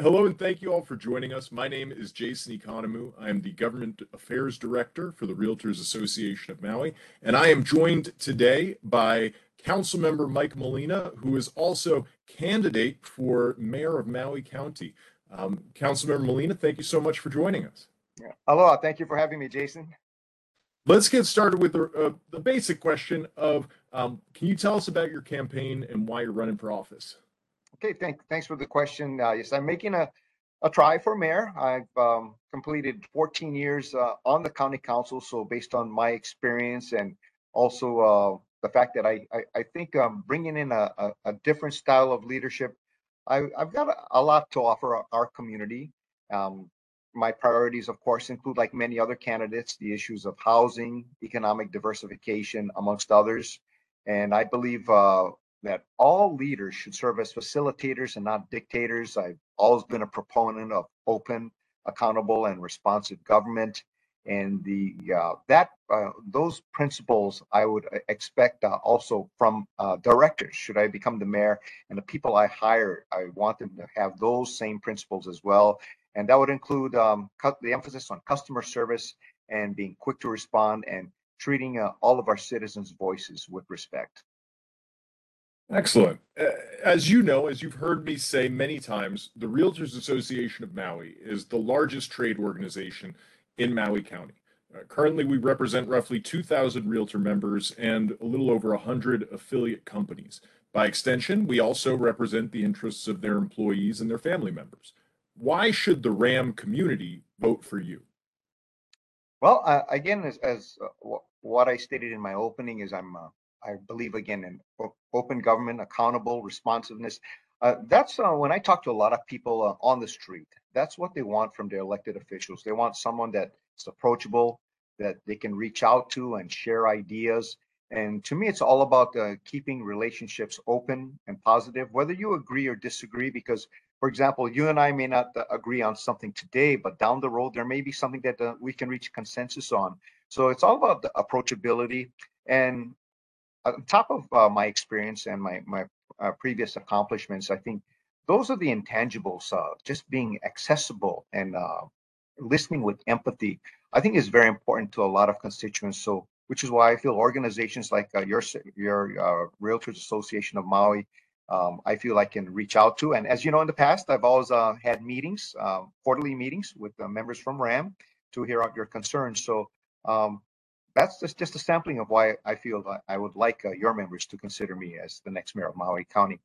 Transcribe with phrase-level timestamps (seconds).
[0.00, 1.52] hello and thank you all for joining us.
[1.52, 3.12] My name is Jason Economou.
[3.18, 7.62] I am the Government Affairs Director for the Realtors Association of Maui, and I am
[7.62, 9.32] joined today by
[9.62, 14.94] Councilmember Mike Molina, who is also candidate for Mayor of Maui County.
[15.30, 17.88] Um, Councilmember Molina, thank you so much for joining us.
[18.18, 18.32] Yeah.
[18.46, 18.78] Aloha.
[18.78, 19.94] Thank you for having me, Jason.
[20.86, 24.88] Let's get started with the, uh, the basic question of um, can you tell us
[24.88, 27.18] about your campaign and why you're running for office?
[27.82, 29.18] Okay, thank, thanks for the question.
[29.20, 30.10] Uh, yes, I'm making a,
[30.60, 31.50] a try for mayor.
[31.58, 35.18] I've um, completed 14 years uh, on the county council.
[35.18, 37.16] So based on my experience and
[37.54, 41.32] also uh, the fact that I, I, I think um, bringing in a, a, a,
[41.42, 42.76] different style of leadership,
[43.26, 45.90] I, have got a, a, lot to offer our, our community.
[46.30, 46.68] Um,
[47.14, 52.70] my priorities, of course, include, like many other candidates, the issues of housing, economic diversification,
[52.76, 53.58] amongst others.
[54.06, 55.30] And I believe uh,
[55.62, 59.16] that all leaders should serve as facilitators and not dictators.
[59.16, 61.50] I've always been a proponent of open,
[61.86, 63.82] accountable, and responsive government.
[64.26, 69.96] And the uh, that uh, those principles I would uh, expect uh, also from uh,
[69.96, 70.54] directors.
[70.54, 71.58] Should I become the mayor,
[71.88, 75.80] and the people I hire, I want them to have those same principles as well
[76.14, 77.30] and that would include um,
[77.62, 79.14] the emphasis on customer service
[79.48, 81.08] and being quick to respond and
[81.38, 84.22] treating uh, all of our citizens' voices with respect.
[85.70, 86.18] Excellent.
[86.82, 91.14] As you know, as you've heard me say many times, the Realtors Association of Maui
[91.22, 93.14] is the largest trade organization
[93.58, 94.34] in Maui County.
[94.74, 100.40] Uh, currently, we represent roughly 2,000 realtor members and a little over 100 affiliate companies.
[100.72, 104.92] By extension, we also represent the interests of their employees and their family members
[105.40, 108.02] why should the RAM community vote for you?
[109.40, 113.28] Well, uh, again, as, as uh, what I stated in my opening is I'm, uh,
[113.64, 114.60] I believe again in
[115.12, 117.20] open government, accountable, responsiveness.
[117.62, 120.48] Uh, that's uh, when I talk to a lot of people uh, on the street.
[120.72, 122.62] That's what they want from their elected officials.
[122.62, 124.60] They want someone that's approachable,
[124.98, 127.56] that they can reach out to and share ideas.
[127.90, 132.76] And to me, it's all about keeping relationships open and positive, whether you agree or
[132.76, 133.66] disagree, because
[134.00, 137.28] for example, you and I may not uh, agree on something today, but down the
[137.28, 139.96] road, there may be something that uh, we can reach consensus on.
[140.28, 142.10] So it's all about the approachability.
[142.46, 142.94] And
[143.64, 145.84] on top of uh, my experience and my, my
[146.18, 147.82] uh, previous accomplishments, I think
[148.26, 151.82] those are the intangibles, uh, just being accessible and uh,
[152.38, 153.60] listening with empathy,
[153.92, 155.98] I think is very important to a lot of constituents.
[155.98, 158.42] So, which is why I feel organizations like your,
[158.76, 161.06] your Realtors Association of Maui,
[161.48, 163.14] um, I feel I can reach out to.
[163.14, 166.74] And as you know, in the past, I've always uh, had meetings, uh, quarterly meetings
[166.76, 167.94] with members from RAM
[168.32, 169.44] to hear out your concerns.
[169.44, 169.68] So
[170.04, 170.42] um,
[170.94, 173.94] that's just, just a sampling of why I feel that I would like uh, your
[173.94, 176.40] members to consider me as the next mayor of Maui County.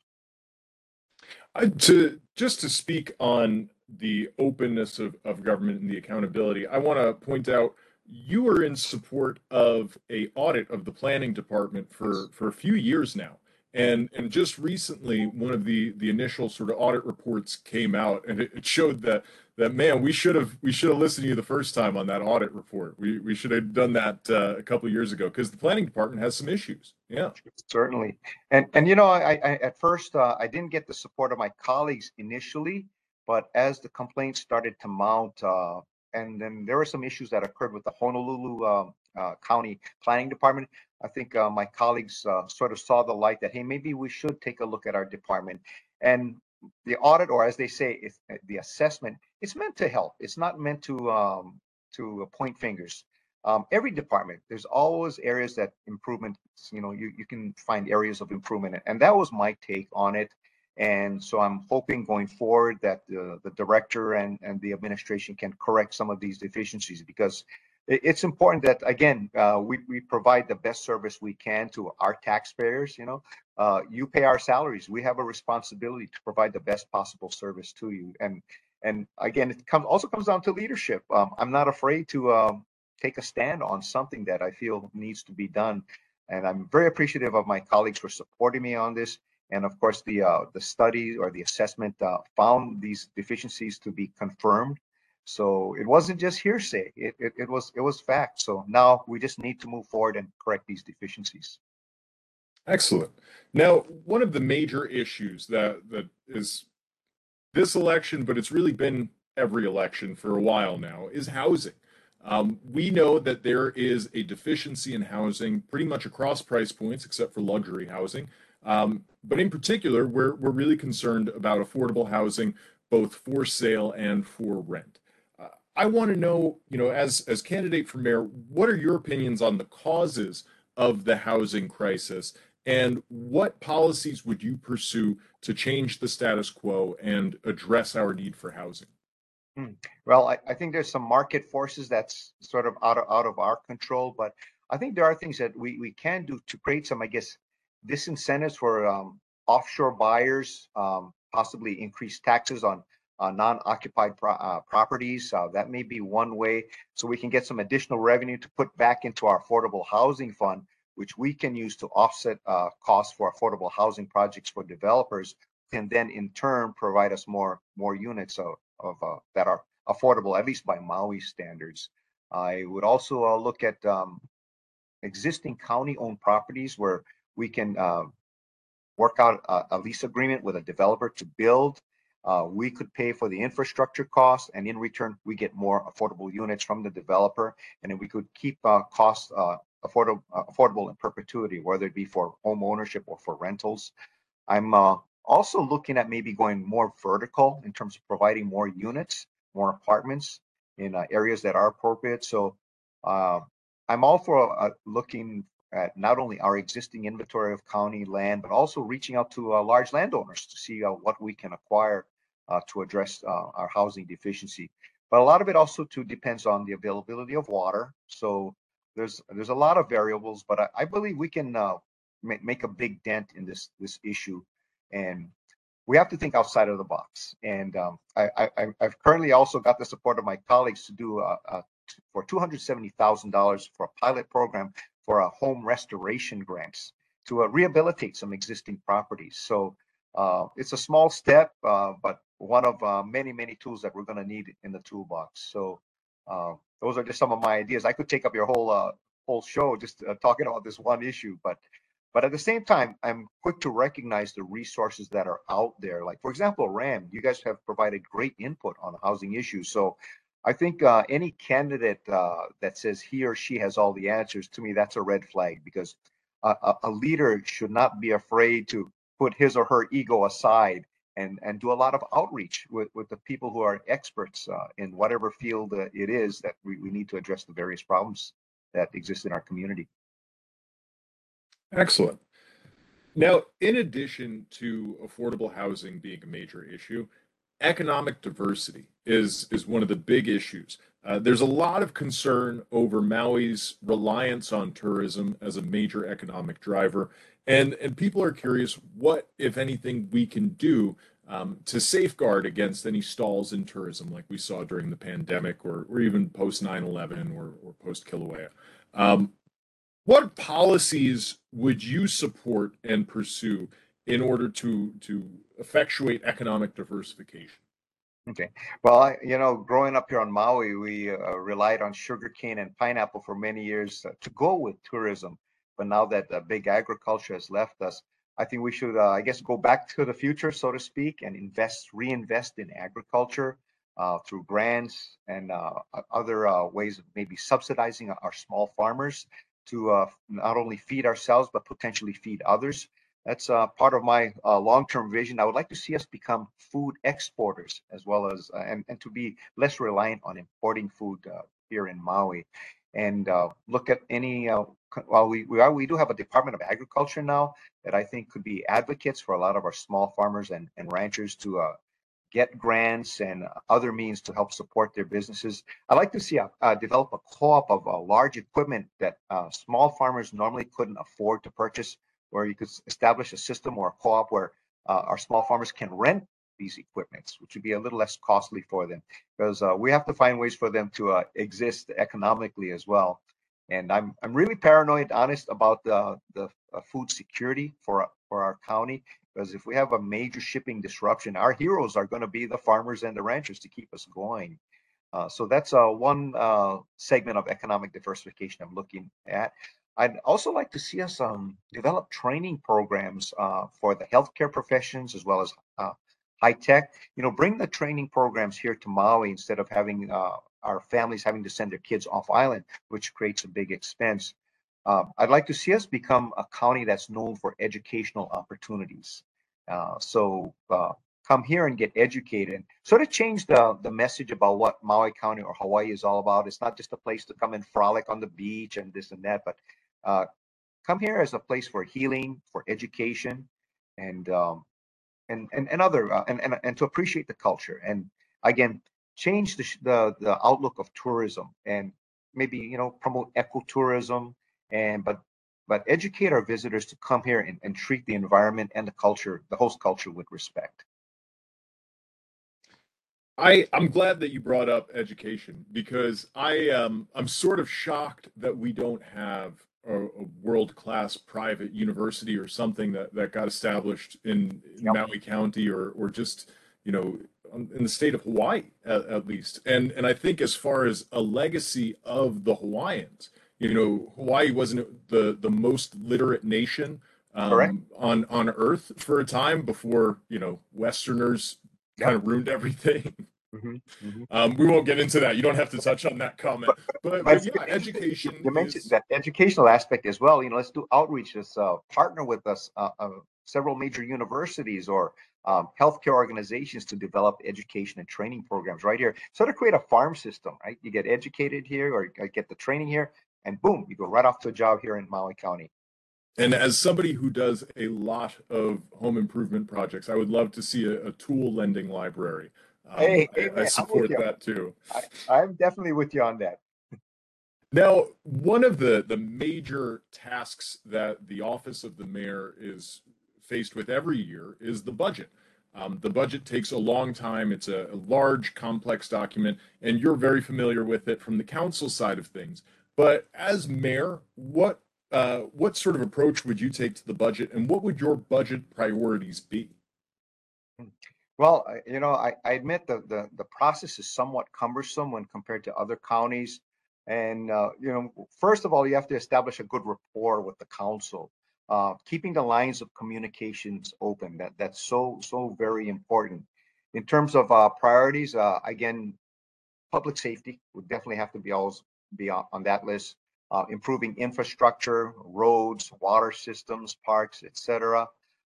[1.79, 7.00] to just to speak on the openness of, of government and the accountability, I want
[7.00, 7.75] to point out
[8.07, 12.75] you were in support of a audit of the planning department for for a few
[12.75, 13.38] years now
[13.75, 18.25] and and just recently, one of the the initial sort of audit reports came out,
[18.28, 19.24] and it, it showed that
[19.58, 22.08] that man, we should have we should have listened to you the first time on
[22.08, 22.96] that audit report.
[22.97, 26.22] We we should have done that uh, a couple years ago because the planning department
[26.22, 26.94] has some issues.
[27.09, 27.31] Yeah,
[27.68, 28.18] certainly.
[28.52, 31.38] And and you know, I, I at first uh, I didn't get the support of
[31.38, 32.86] my colleagues initially,
[33.28, 35.81] but as the complaints started to mount, uh,
[36.13, 38.94] and then there were some issues that occurred with the Honolulu um,
[39.47, 40.69] County Planning Department.
[41.03, 44.09] I think uh, my colleagues uh, sort of saw the light that hey, maybe we
[44.09, 45.61] should take a look at our department.
[46.01, 46.35] And
[46.85, 50.13] the audit, or as they say, uh, the assessment, it's meant to help.
[50.19, 51.59] It's not meant to um,
[51.95, 53.03] to point fingers.
[53.43, 56.37] Um, every department, there's always areas that improvement.
[56.71, 60.15] You know, you you can find areas of improvement, and that was my take on
[60.15, 60.31] it.
[60.77, 65.53] And so I'm hoping going forward that the, the director and, and the administration can
[65.53, 67.45] correct some of these deficiencies because
[67.88, 72.18] it's important that again uh, we, we provide the best service we can to our
[72.23, 73.22] taxpayers you know?
[73.57, 74.90] Uh, you pay our salaries.
[74.90, 78.13] We have a responsibility to provide the best possible service to you.
[78.19, 78.41] And
[78.84, 81.04] and again it comes also comes down to leadership.
[81.13, 82.65] Um, i'm not afraid to um,
[83.01, 85.83] take a stand on something that i feel needs to be done.
[86.30, 89.19] And i'm very appreciative of my colleagues for supporting me on this.
[89.51, 93.92] And of course the uh, the study or the assessment uh, found these deficiencies to
[93.92, 94.80] be confirmed
[95.25, 98.42] so it wasn't just hearsay; it, it, it was it was fact.
[98.42, 101.60] So now we just need to move forward and correct these deficiencies.
[102.68, 103.12] Excellent.
[103.54, 106.66] Now, one of the major issues that that is
[107.54, 111.74] this election, but it's really been every election for a while now, is housing.
[112.24, 117.06] Um, we know that there is a deficiency in housing pretty much across price points,
[117.06, 118.28] except for luxury housing.
[118.66, 122.56] Um, but in particular, we're, we're really concerned about affordable housing
[122.89, 125.00] both for sale and for rent.
[125.75, 129.42] I want to know, you know, as as candidate for mayor, what are your opinions
[129.42, 130.45] on the causes
[130.77, 132.33] of the housing crisis
[132.66, 138.36] and what policies would you pursue to change the status quo and address our need
[138.36, 138.88] for housing?
[139.56, 139.74] Hmm.
[140.06, 143.39] Well, I, I, think there's some market forces that's sort of out of out of
[143.39, 144.33] our control, but
[144.69, 147.38] I think there are things that we, we can do to create some, I guess,
[147.88, 152.83] disincentives for um, offshore buyers, um, possibly increase taxes on
[153.19, 155.31] uh, non-occupied pro- uh, properties.
[155.33, 158.75] Uh, that may be one way, so we can get some additional revenue to put
[158.77, 160.63] back into our affordable housing fund,
[160.95, 165.35] which we can use to offset uh, costs for affordable housing projects for developers,
[165.71, 170.38] and then in turn provide us more more units of, of uh, that are affordable,
[170.38, 171.89] at least by Maui standards.
[172.31, 174.19] I would also uh, look at um,
[175.03, 177.03] existing county-owned properties where
[177.35, 177.75] we can
[178.97, 181.81] work out a, a, lease agreement with a developer to build.
[182.25, 186.33] Uh, we could pay for the infrastructure costs, and in return, we get more affordable
[186.33, 190.89] units from the developer, and then we could keep uh, costs uh, affordable, uh, affordable
[190.89, 193.92] in perpetuity, whether it be for home ownership or for rentals.
[194.48, 199.28] I'm uh, also looking at maybe going more vertical in terms of providing more units,
[199.54, 200.39] more apartments
[200.78, 202.25] in areas that are appropriate.
[202.25, 202.56] So
[203.88, 208.51] I'm all for uh, looking at not only our existing inventory of county land, but
[208.51, 212.14] also reaching out to uh, large landowners to see uh, what we can acquire uh,
[212.68, 214.69] to address uh, our housing deficiency.
[215.12, 217.94] But a lot of it also too depends on the availability of water.
[218.07, 218.56] So
[218.95, 221.75] there's there's a lot of variables, but I, I believe we can uh,
[222.24, 224.42] ma- make a big dent in this this issue,
[224.92, 225.30] and
[225.88, 227.36] we have to think outside of the box.
[227.44, 228.50] And um, I,
[228.81, 231.63] have currently also got the support of my colleagues to do a, a
[232.12, 234.74] for $270,000 for a pilot program
[235.06, 236.94] for a home restoration grants
[237.27, 239.38] to uh, rehabilitate some existing properties.
[239.38, 239.75] So
[240.15, 244.03] uh, it's a small step, uh, but one of uh, many, many tools that we're
[244.03, 245.51] going to need in the toolbox.
[245.51, 245.79] So
[246.27, 247.85] uh, those are just some of my ideas.
[247.85, 248.91] I could take up your whole uh,
[249.27, 251.57] whole show just talking about this one issue, but
[252.13, 256.05] but at the same time, I'm quick to recognize the resources that are out there.
[256.05, 259.69] Like for example, RAM, you guys have provided great input on housing issues.
[259.69, 259.97] So
[260.45, 264.47] I think uh, any candidate uh, that says he or she has all the answers,
[264.49, 265.95] to me, that's a red flag because
[266.43, 270.85] a, a, leader should not be afraid to put his or her ego aside
[271.17, 274.67] and, and do a lot of outreach with, with the people who are experts uh,
[274.77, 278.33] in whatever field uh, it is that we, we need to address the various problems
[278.73, 279.88] that exist in our community.
[281.73, 282.19] Excellent.
[283.15, 287.07] Now, in addition to affordable housing being a major issue,
[287.62, 290.78] economic diversity is is one of the big issues.
[291.04, 296.60] Uh, there's a lot of concern over Maui's reliance on tourism as a major economic
[296.60, 297.10] driver,
[297.46, 300.96] and and people are curious what, if anything, we can do
[301.28, 305.86] um, to safeguard against any stalls in tourism, like we saw during the pandemic, or
[305.90, 308.50] or even post 9/11 or or post Kilauea.
[308.94, 309.34] Um,
[310.06, 313.68] what policies would you support and pursue
[314.07, 317.60] in order to to effectuate economic diversification?
[318.28, 318.50] Okay.
[318.84, 322.75] Well, I, you know, growing up here on Maui, we uh, relied on sugarcane and
[322.78, 325.38] pineapple for many years uh, to go with tourism.
[325.78, 328.02] But now that uh, big agriculture has left us,
[328.40, 331.19] I think we should, uh, I guess, go back to the future, so to speak,
[331.22, 333.57] and invest, reinvest in agriculture
[333.98, 335.74] uh, through grants and uh,
[336.12, 339.28] other ways of maybe subsidizing our small farmers
[339.68, 342.88] to not only feed ourselves but potentially feed others
[343.25, 345.39] that's uh, part of my uh, long-term vision.
[345.39, 348.99] I would like to see us become food exporters as well as uh, and, and
[349.01, 352.45] to be less reliant on importing food uh, here in Maui,
[352.94, 354.49] and uh, look at any.
[354.49, 354.65] Uh,
[355.07, 358.29] well, we we are we do have a Department of Agriculture now that I think
[358.29, 361.61] could be advocates for a lot of our small farmers and and ranchers to
[362.35, 365.63] get grants and other means to help support their businesses.
[365.87, 369.49] I'd like to see a, uh, develop a co-op of uh, large equipment that uh,
[369.51, 371.95] small farmers normally couldn't afford to purchase
[372.35, 374.51] where you could establish a system or a co-op where
[374.89, 376.21] uh, our small farmers can rent
[376.59, 379.01] these equipments, which would be a little less costly for them
[379.37, 383.21] because uh, we have to find ways for them to uh, exist economically as well.
[383.69, 388.57] And I'm I'm really paranoid, honest about the the uh, food security for for our
[388.68, 392.45] county because if we have a major shipping disruption, our heroes are going to be
[392.45, 394.59] the farmers and the ranchers to keep us going.
[395.13, 396.33] Uh, so that's uh, one
[396.97, 399.54] segment of economic diversification I'm looking at.
[399.97, 405.16] I'd also like to see us um, develop training programs uh, for the healthcare professions
[405.16, 405.92] as well as uh,
[406.42, 406.94] high tech.
[407.16, 411.23] You know, bring the training programs here to Maui instead of having uh, our families
[411.23, 414.33] having to send their kids off island, which creates a big expense.
[414.85, 419.23] Um, I'd like to see us become a county that's known for educational opportunities.
[419.68, 420.92] Uh, so uh,
[421.28, 422.64] come here and get educated.
[422.83, 426.47] Sort of change the the message about what Maui County or Hawaii is all about.
[426.47, 429.23] It's not just a place to come and frolic on the beach and this and
[429.23, 429.56] that, but
[430.06, 430.26] uh,
[430.85, 433.47] come here as a place for healing, for education,
[433.97, 434.64] and um,
[435.30, 437.81] and and and other uh, and, and and to appreciate the culture.
[437.85, 438.09] And
[438.45, 438.81] again
[439.16, 441.92] change the the the outlook of tourism and
[442.33, 444.33] maybe you know promote ecotourism
[444.71, 445.21] and but
[445.68, 449.42] but educate our visitors to come here and, and treat the environment and the culture
[449.50, 450.83] the host culture with respect.
[453.38, 458.30] I I'm glad that you brought up education because I um I'm sort of shocked
[458.38, 459.54] that we don't have
[459.87, 464.94] a, a world class private university or something that that got established in, in yep.
[464.94, 466.51] Maui County or or just
[466.83, 467.19] you know
[467.54, 469.59] in the state of Hawaii at, at, least.
[469.65, 474.51] And and I think as far as a legacy of the Hawaiians, you know, Hawaii
[474.51, 477.01] wasn't the the most literate nation
[477.33, 481.57] um, on on Earth for a time before you know Westerners
[481.99, 483.13] kind of ruined everything.
[483.56, 484.24] Mm-hmm, mm-hmm.
[484.31, 485.35] Um, we won't get into that.
[485.38, 486.74] You don't have to touch on that comment.
[487.04, 488.35] But, but, but yeah, education.
[488.44, 488.90] You mentioned is...
[488.90, 490.44] that educational aspect as well.
[490.44, 491.35] You know, let's do outreach.
[491.35, 493.09] Let's uh, partner with us, uh, uh,
[493.45, 495.14] several major universities or
[495.45, 499.16] um, healthcare organizations to develop education and training programs right here.
[499.33, 500.78] Sort of create a farm system, right?
[500.81, 503.12] You get educated here or get the training here,
[503.45, 505.71] and boom, you go right off to a job here in Maui County.
[506.38, 510.62] And as somebody who does a lot of home improvement projects, I would love to
[510.62, 512.52] see a, a tool lending library.
[512.89, 514.73] Um, hey, I, I, support that too.
[515.30, 516.60] I, am definitely with you on that.
[517.71, 523.01] Now, one of the the major tasks that the office of the mayor is
[523.41, 525.30] faced with every year is the budget.
[525.73, 527.51] Um, the budget takes a long time.
[527.51, 531.89] It's a, a, large, complex document, and you're very familiar with it from the council
[531.89, 532.63] side of things.
[532.95, 534.80] But as mayor, what
[535.12, 538.15] uh, what sort of approach would you take to the budget, and what would your
[538.15, 539.69] budget priorities be?
[541.38, 543.04] Well, you know, I, I admit the,
[543.36, 546.62] the process is somewhat cumbersome when compared to other counties.
[547.08, 550.58] And uh, you know, first of all, you have to establish a good rapport with
[550.58, 551.32] the council.
[551.67, 556.43] Uh, keeping the lines of communications open that that's so so very important.
[556.93, 559.13] In terms of uh, priorities, uh, again,
[559.91, 561.82] public safety would definitely have to be always
[562.15, 563.15] be on, on that list.
[563.51, 568.08] Uh, improving infrastructure, roads, water systems, parks, etc.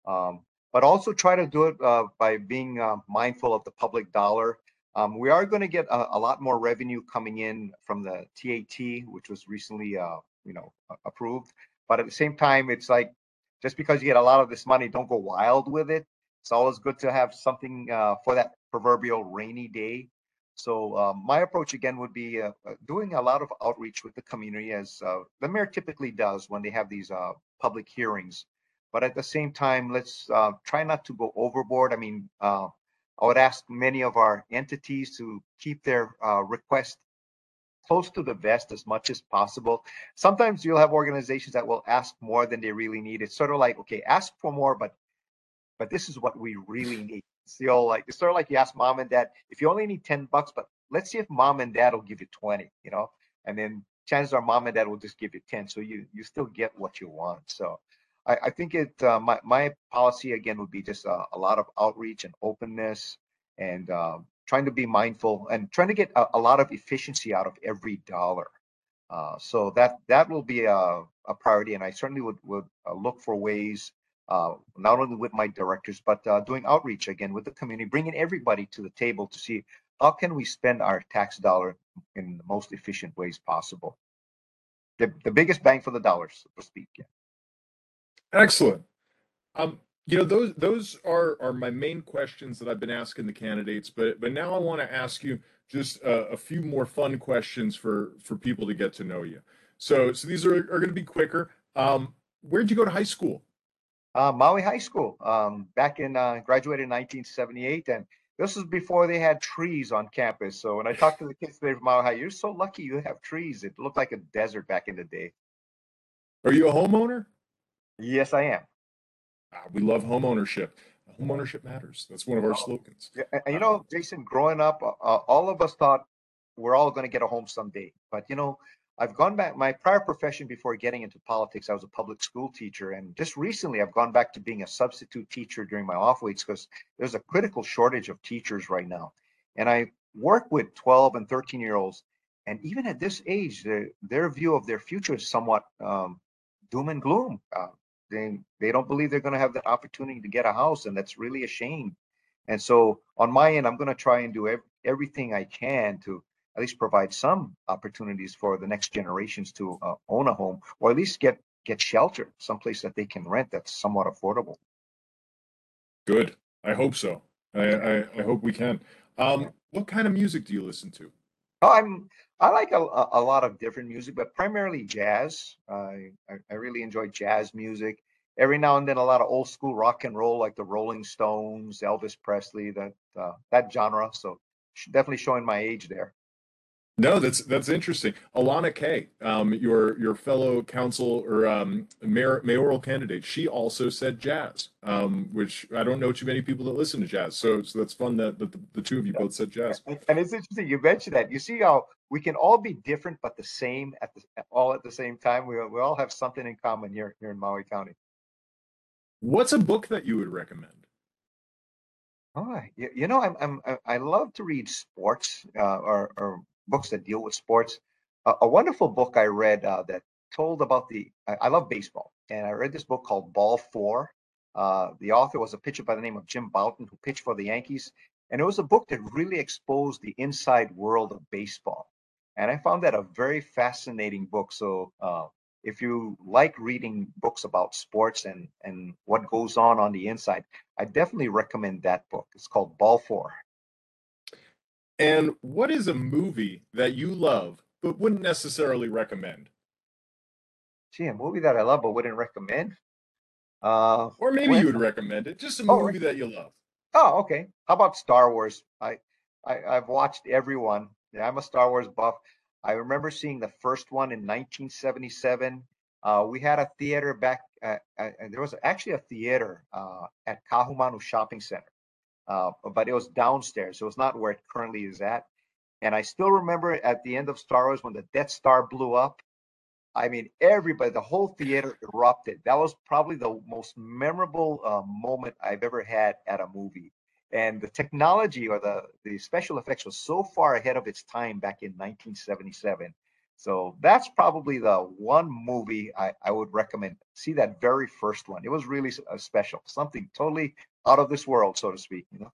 [0.05, 0.41] Um,
[0.73, 4.57] but also try to do it uh, by being uh, mindful of the public dollar.
[4.95, 8.25] Um, we are going to get a, a, lot more revenue coming in from the
[8.35, 10.73] TAT, which was recently, uh, you know,
[11.05, 11.53] approved.
[11.87, 13.13] But at the same time, it's like
[13.61, 16.05] just because you get a lot of this money, don't go wild with it.
[16.41, 20.07] It's always good to have something uh, for that proverbial rainy day.
[20.55, 24.13] So um, my approach again would be uh, uh, doing a lot of outreach with
[24.15, 24.99] the community, as
[25.39, 27.11] the mayor typically does when they have these
[27.61, 28.45] public hearings
[28.91, 31.93] but at the same time, let's uh, try not to go overboard.
[31.93, 32.67] I mean, uh,
[33.19, 36.97] I would ask many of our entities to keep their uh, request
[37.87, 39.83] close to the vest as much as possible.
[40.15, 43.21] Sometimes you'll have organizations that will ask more than they really need.
[43.21, 44.95] It's sort of like, okay, ask for more, but
[45.79, 47.23] but this is what we really need.
[47.45, 49.69] It's the old like it's sort of like you ask mom and dad if you
[49.69, 52.71] only need 10 bucks, but let's see if mom and dad will give you 20,
[52.83, 53.09] you know,
[53.45, 55.67] and then chances are mom and dad will just give you 10.
[55.67, 57.41] So you you still get what you want.
[57.47, 57.79] So
[58.27, 61.59] I, I think it uh, my my policy again would be just a, a lot
[61.59, 63.17] of outreach and openness
[63.57, 67.33] and uh, trying to be mindful and trying to get a, a lot of efficiency
[67.33, 68.47] out of every dollar.
[69.09, 72.93] Uh, so that that will be a, a priority, and I certainly would would uh,
[72.93, 73.91] look for ways,
[74.29, 78.15] uh, not only with my directors, but uh, doing outreach again with the community, bringing
[78.15, 79.65] everybody to the table to see
[79.99, 81.75] how can we spend our tax dollar
[82.15, 83.97] in the most efficient ways possible.
[84.99, 86.87] The, the biggest bang for the dollar, so to speak.
[86.97, 87.05] Yeah.
[88.33, 88.83] Excellent.
[89.55, 93.33] Um, you know, those those are are my main questions that I've been asking the
[93.33, 97.17] candidates, but but now I want to ask you just a, a few more fun
[97.17, 99.41] questions for for people to get to know you.
[99.77, 101.51] So so these are are going to be quicker.
[101.75, 103.43] Um, where'd you go to high school?
[104.13, 105.17] Uh, Maui High School.
[105.23, 108.05] Um, back in uh, graduated in 1978, and
[108.37, 110.61] this was before they had trees on campus.
[110.61, 113.01] So when I talked to the kids today from Maui High, you're so lucky you
[113.05, 113.63] have trees.
[113.63, 115.31] It looked like a desert back in the day.
[116.43, 117.25] Are you a homeowner?
[118.01, 118.61] Yes, I am.
[119.53, 120.77] Ah, we love home ownership.
[121.19, 122.07] Home ownership matters.
[122.09, 123.11] That's one of our slogans.
[123.15, 126.05] Yeah, and, you know, Jason, growing up, uh, uh all of us thought
[126.57, 127.93] we're all going to get a home someday.
[128.11, 128.57] But you know,
[128.97, 129.55] I've gone back.
[129.55, 133.37] My prior profession before getting into politics, I was a public school teacher, and just
[133.37, 136.67] recently, I've gone back to being a substitute teacher during my off weeks because
[136.97, 139.13] there's a critical shortage of teachers right now.
[139.57, 142.03] And I work with 12 and 13 year olds,
[142.47, 146.19] and even at this age, their, their view of their future is somewhat um,
[146.71, 147.41] doom and gloom.
[147.55, 147.67] Uh,
[148.11, 150.95] they they don't believe they're going to have the opportunity to get a house, and
[150.95, 151.95] that's really a shame.
[152.47, 155.99] And so on my end, I'm going to try and do ev- everything I can
[156.05, 156.23] to
[156.55, 160.91] at least provide some opportunities for the next generations to uh, own a home or
[160.91, 164.55] at least get get shelter someplace that they can rent that's somewhat affordable.
[166.07, 166.35] Good.
[166.63, 167.21] I hope so.
[167.53, 168.81] I, I, I hope we can.
[169.17, 171.11] Um, what kind of music do you listen to?
[171.61, 172.09] Oh, I'm
[172.41, 172.79] I like a,
[173.11, 175.57] a lot of different music, but primarily jazz.
[175.69, 176.09] I,
[176.49, 178.03] I really enjoy jazz music.
[178.39, 181.03] Every now and then, a lot of old school rock and roll, like the Rolling
[181.03, 184.09] Stones, Elvis Presley, that uh, that genre.
[184.13, 184.39] So
[184.89, 186.13] definitely showing my age there.
[187.01, 188.13] No, that's that's interesting.
[188.35, 194.19] Alana Kay, um, your your fellow council or um, mayor, mayoral candidate, she also said
[194.19, 197.35] jazz, um, which I don't know too many people that listen to jazz.
[197.35, 199.81] So, so that's fun that, that the, the, two of you both said jazz.
[199.87, 201.31] And, and, it's interesting you mentioned that.
[201.31, 204.83] You see how we can all be different but the same at the all at
[204.83, 205.47] the same time.
[205.47, 207.93] We we all have something in common here here in Maui County.
[209.21, 210.85] What's a book that you would recommend?
[212.35, 216.89] Oh, you, you know, I'm, I'm I love to read sports uh, or, or books
[216.89, 217.79] that deal with sports.
[218.25, 220.01] Uh, a wonderful book I read uh, that
[220.35, 221.11] told about the.
[221.27, 224.11] I, I, love baseball, and I read this book called Ball Four.
[224.55, 227.35] Uh, the author was a pitcher by the name of Jim Bouton, who pitched for
[227.35, 227.91] the Yankees,
[228.31, 231.89] and it was a book that really exposed the inside world of baseball.
[232.37, 234.51] And I found that a very fascinating book.
[234.51, 235.27] So uh,
[235.63, 240.43] if you like reading books about sports and and what goes on on the inside,
[240.79, 242.27] I definitely recommend that book.
[242.35, 243.33] It's called Ball Four.
[245.01, 249.49] And what is a movie that you love but wouldn't necessarily recommend?
[250.93, 252.75] Gee, a movie that I love but wouldn't recommend.
[253.63, 254.59] Uh, or maybe when...
[254.59, 255.39] you would recommend it.
[255.39, 256.51] Just a oh, movie that you love.
[256.93, 257.47] Oh, okay.
[257.65, 258.63] How about Star Wars?
[258.79, 258.97] I,
[259.45, 260.89] I I've watched everyone.
[261.13, 262.15] Yeah, I'm a Star Wars buff.
[262.63, 265.63] I remember seeing the first one in 1977.
[266.03, 267.41] Uh, we had a theater back.
[267.63, 271.70] At, there was actually a theater uh, at Kaahumanu Shopping Center,
[272.27, 273.81] uh, but it was downstairs.
[273.81, 275.25] It was not where it currently is at.
[275.81, 278.93] And I still remember at the end of Star Wars when the Death Star blew
[278.93, 279.21] up.
[279.95, 282.41] I mean, everybody, the whole theater erupted.
[282.45, 286.93] That was probably the most memorable uh, moment I've ever had at a movie
[287.33, 291.39] and the technology or the the special effects was so far ahead of its time
[291.39, 292.93] back in 1977
[293.41, 296.97] so that's probably the one movie I, I would recommend.
[297.15, 298.43] See that very first one.
[298.45, 299.63] It was really a special.
[299.65, 300.53] Something totally
[300.85, 302.31] out of this world so to speak you know?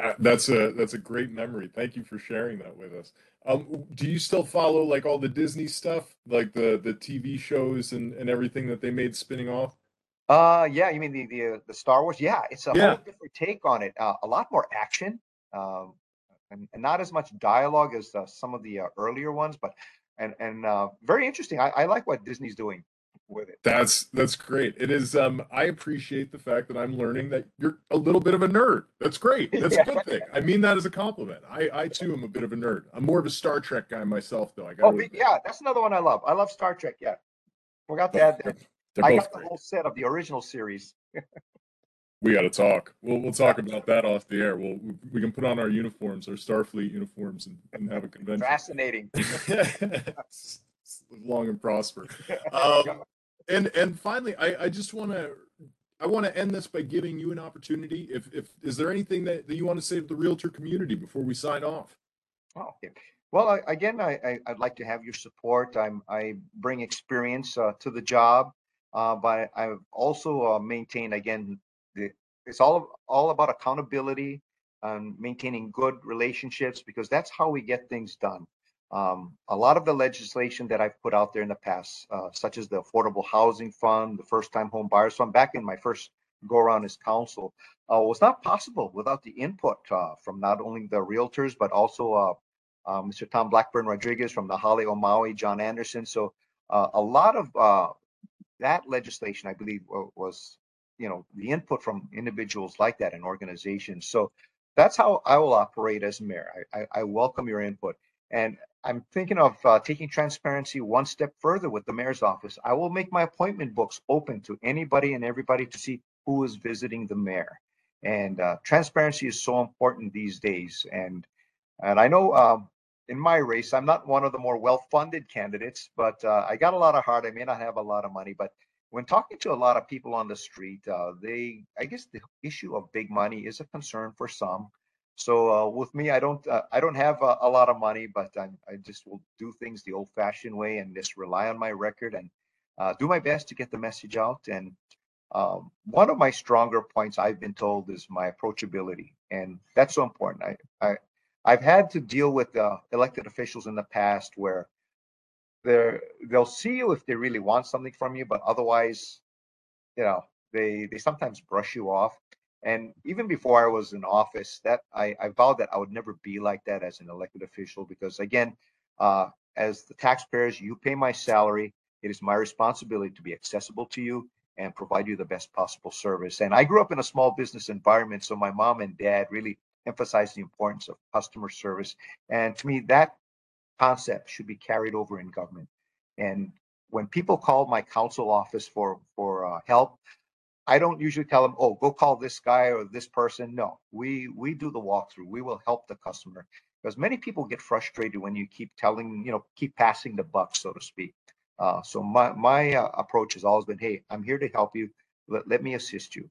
[0.00, 1.68] Uh, that's a that's a great memory.
[1.74, 3.12] Thank you for sharing that with us.
[3.44, 6.14] Um, do you still follow like all the disney stuff?
[6.28, 9.76] Like the the tv shows and and everything that they made spinning off?
[10.28, 12.20] Uh, yeah, you mean the the uh, the Star Wars?
[12.20, 12.86] Yeah, it's a yeah.
[12.90, 13.94] whole different take on it.
[13.98, 15.18] Uh, a lot more action,
[15.52, 15.94] um,
[16.50, 19.72] and, and, not as much dialogue as uh, some of the uh, earlier ones, but
[20.18, 21.60] and and uh, very interesting.
[21.60, 22.84] I, I like what Disney's doing
[23.28, 23.58] with it.
[23.62, 24.74] That's that's great.
[24.78, 25.14] It is.
[25.14, 28.48] Um, I appreciate the fact that I'm learning that you're a little bit of a
[28.48, 28.84] nerd.
[29.00, 29.52] That's great.
[29.60, 29.82] That's yeah.
[29.82, 30.20] a good thing.
[30.32, 31.40] I mean that as a compliment.
[31.48, 32.84] I I too am a bit of a nerd.
[32.94, 34.66] I'm more of a Star Trek guy myself, though.
[34.66, 34.94] I got.
[34.94, 36.22] Oh, yeah, that's another one I love.
[36.26, 36.94] I love Star Trek.
[37.00, 37.14] Yeah,
[37.86, 38.56] forgot to add that.
[39.02, 40.94] I got the whole set of the original series.
[42.20, 42.94] we got to talk.
[43.02, 44.56] We'll we'll talk about that off the air.
[44.56, 44.78] We'll
[45.12, 48.46] we can put on our uniforms, our Starfleet uniforms, and, and have a convention.
[48.46, 49.10] Fascinating.
[51.24, 52.06] Long and prosper.
[52.52, 53.02] Um,
[53.48, 55.30] and and finally, I I just want to
[56.00, 58.08] I want to end this by giving you an opportunity.
[58.10, 60.94] If if is there anything that, that you want to say to the realtor community
[60.94, 61.96] before we sign off?
[62.56, 62.92] Oh, okay.
[63.30, 65.76] Well, I, again, I, I would like to have your support.
[65.76, 68.52] I'm I bring experience uh, to the job.
[68.92, 71.58] Uh, but I've also uh, maintained again,
[71.98, 72.10] the,
[72.46, 74.40] it's all all about accountability
[74.82, 78.46] and maintaining good relationships because that's how we get things done.
[78.90, 82.28] Um, a lot of the legislation that I've put out there in the past, uh,
[82.32, 85.76] such as the Affordable Housing Fund, the First Time Home Buyers Fund, back in my
[85.76, 86.10] first
[86.46, 87.52] go around as council,
[87.92, 92.12] uh, was not possible without the input uh, from not only the realtors but also
[92.14, 92.34] uh,
[92.86, 93.30] uh, Mr.
[93.30, 96.06] Tom Blackburn Rodriguez from the holly o Maui, John Anderson.
[96.06, 96.32] So
[96.70, 97.50] a lot of
[98.60, 99.82] that legislation, I believe,
[100.16, 100.58] was
[100.98, 104.06] you know the input from individuals like that and organizations.
[104.06, 104.30] So
[104.76, 106.48] that's how I will operate as mayor.
[106.72, 107.96] I, I, I welcome your input,
[108.30, 112.58] and I'm thinking of uh, taking transparency one step further with the mayor's office.
[112.64, 116.56] I will make my appointment books open to anybody and everybody to see who is
[116.56, 117.58] visiting the mayor.
[118.04, 120.86] And uh, transparency is so important these days.
[120.92, 121.26] And
[121.82, 122.68] and I know um,
[123.08, 126.74] in my race, I'm not one of the more well-funded candidates, but uh, I got
[126.74, 127.24] a lot of heart.
[127.26, 128.52] I may not have a lot of money, but
[128.90, 132.20] when talking to a lot of people on the street, uh, they, I guess, the
[132.42, 134.70] issue of big money is a concern for some.
[135.16, 138.06] So uh, with me, I don't, uh, I don't have a, a, lot of money,
[138.06, 141.72] but I'm, I just will do things the old-fashioned way and just rely on my
[141.72, 142.30] record and
[142.78, 144.40] uh, do my best to get the message out.
[144.48, 144.72] And
[145.34, 150.02] Um, one of my stronger points I've been told is my approachability, and that's so
[150.02, 150.40] important.
[150.50, 150.96] I, I
[151.44, 154.68] I've had to deal with uh, elected officials in the past where
[155.64, 159.20] they're they'll see you if they really want something from you, but otherwise,
[159.96, 162.18] you know, they they sometimes brush you off.
[162.64, 166.16] And even before I was in office, that I, I vowed that I would never
[166.22, 168.56] be like that as an elected official because again,
[169.00, 171.74] uh, as the taxpayers, you pay my salary.
[172.02, 175.90] It is my responsibility to be accessible to you and provide you the best possible
[175.92, 176.40] service.
[176.40, 179.58] And I grew up in a small business environment, so my mom and dad really
[179.86, 181.96] emphasized the importance of customer service.
[182.30, 183.16] And to me, that
[183.80, 185.68] concept should be carried over in government.
[186.18, 186.52] And
[186.90, 189.98] when people call my council office for for uh, help,
[190.66, 194.28] I don't usually tell them, "Oh, go call this guy or this person." No, we
[194.28, 195.28] we do the walkthrough.
[195.28, 196.46] We will help the customer
[196.82, 200.56] because many people get frustrated when you keep telling, you know, keep passing the buck,
[200.56, 201.14] so to speak.
[201.58, 204.90] Uh, so my my uh, approach has always been, "Hey, I'm here to help you.
[205.28, 206.30] Let, let me assist you."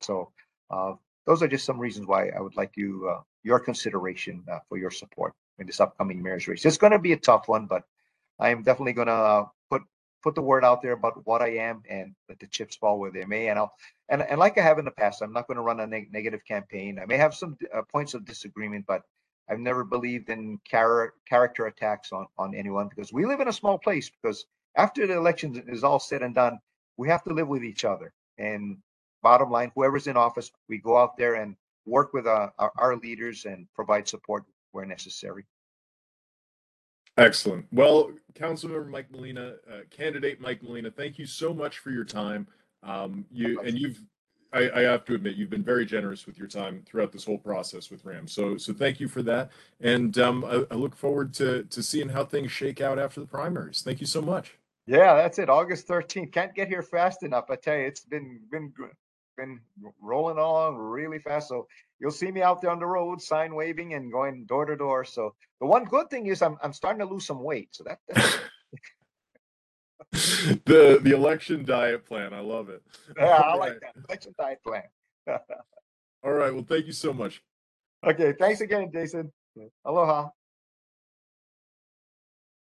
[0.00, 0.32] So
[0.70, 0.94] uh,
[1.26, 4.78] those are just some reasons why I would like you uh, your consideration uh, for
[4.78, 6.64] your support in this upcoming mayor's race.
[6.64, 7.84] It's going to be a tough one, but
[8.38, 9.82] I am definitely going to put
[10.22, 13.10] put the word out there about what I am and let the chips fall where
[13.10, 13.48] they may.
[13.48, 13.72] And I'll
[14.08, 16.12] and and like I have in the past, I'm not going to run a neg-
[16.12, 16.98] negative campaign.
[16.98, 19.02] I may have some uh, points of disagreement, but
[19.50, 23.52] I've never believed in char- character attacks on on anyone because we live in a
[23.52, 24.10] small place.
[24.10, 26.58] Because after the election is all said and done,
[26.96, 28.12] we have to live with each other.
[28.38, 28.78] And
[29.22, 32.96] bottom line, whoever's in office, we go out there and work with uh, our, our
[32.96, 35.46] leaders and provide support where necessary.
[37.16, 37.66] Excellent.
[37.72, 42.46] Well, Councilmember Mike Molina, uh, candidate Mike Molina, thank you so much for your time.
[42.84, 44.00] Um, you and you've,
[44.52, 47.36] I, I, have to admit, you've been very generous with your time throughout this whole
[47.36, 48.28] process with RAM.
[48.28, 49.50] So, so thank you for that.
[49.80, 53.26] And um, I, I, look forward to to seeing how things shake out after the
[53.26, 53.82] primaries.
[53.82, 54.56] Thank you so much.
[54.86, 55.50] Yeah, that's it.
[55.50, 56.32] August 13th.
[56.32, 57.50] Can't get here fast enough.
[57.50, 58.72] I tell you, it's been been
[59.38, 59.60] been
[60.02, 61.48] rolling along really fast.
[61.48, 61.66] So
[61.98, 65.04] you'll see me out there on the road, sign waving and going door to door.
[65.04, 67.70] So the one good thing is I'm I'm starting to lose some weight.
[67.72, 68.00] So that.
[70.64, 72.32] the the election diet plan.
[72.32, 72.82] I love it.
[73.16, 73.80] Yeah, I like right.
[73.80, 74.82] that election diet plan.
[76.24, 76.52] All right.
[76.52, 77.42] Well, thank you so much.
[78.06, 78.34] Okay.
[78.38, 79.32] Thanks again, Jason.
[79.84, 80.30] Aloha.